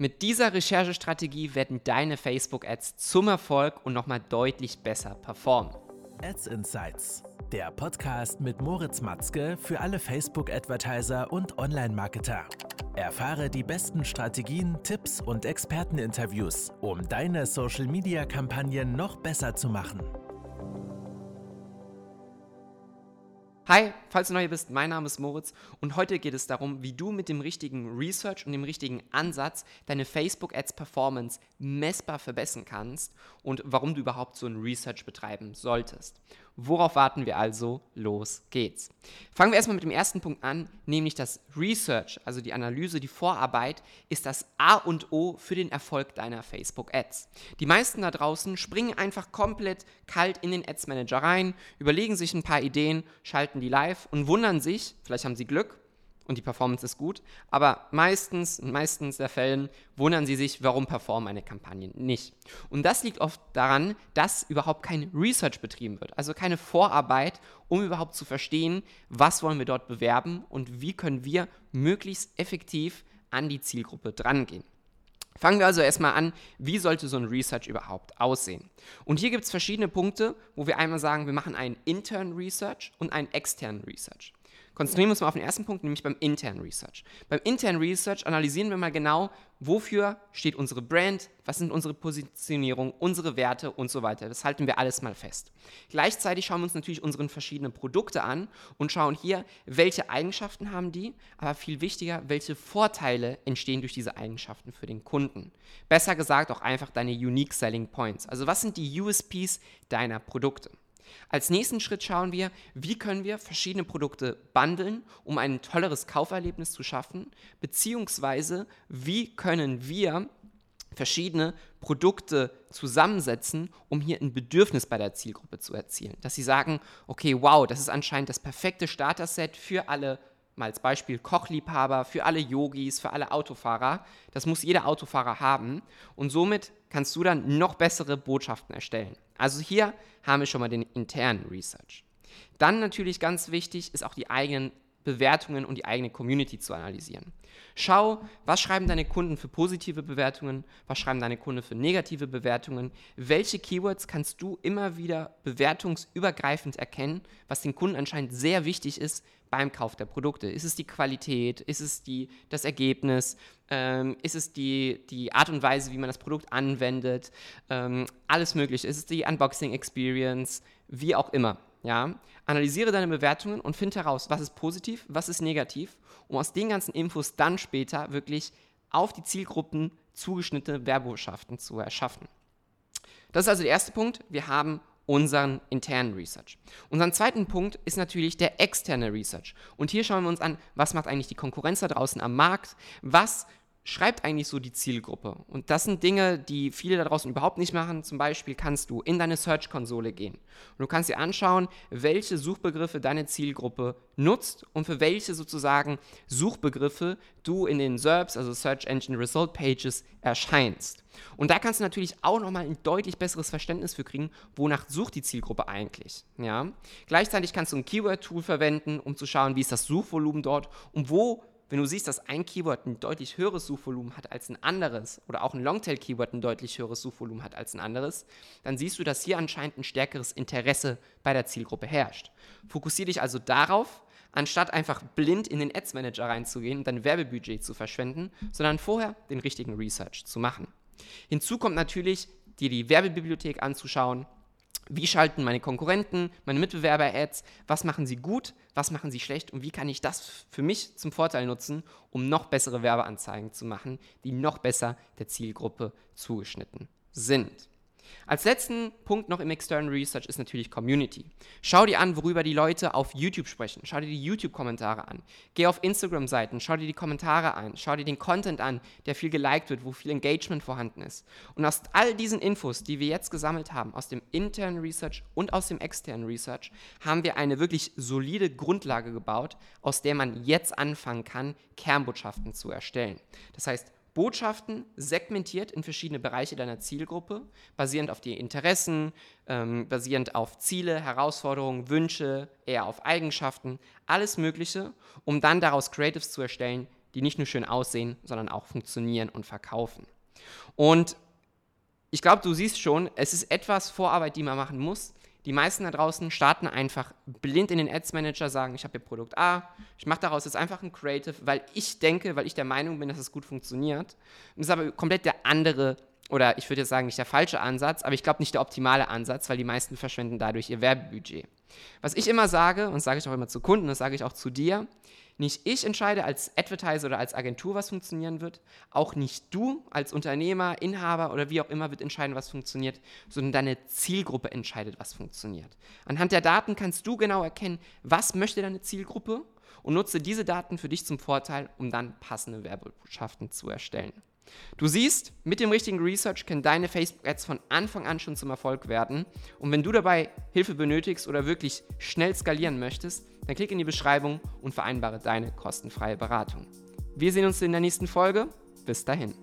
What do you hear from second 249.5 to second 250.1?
und wie kann ich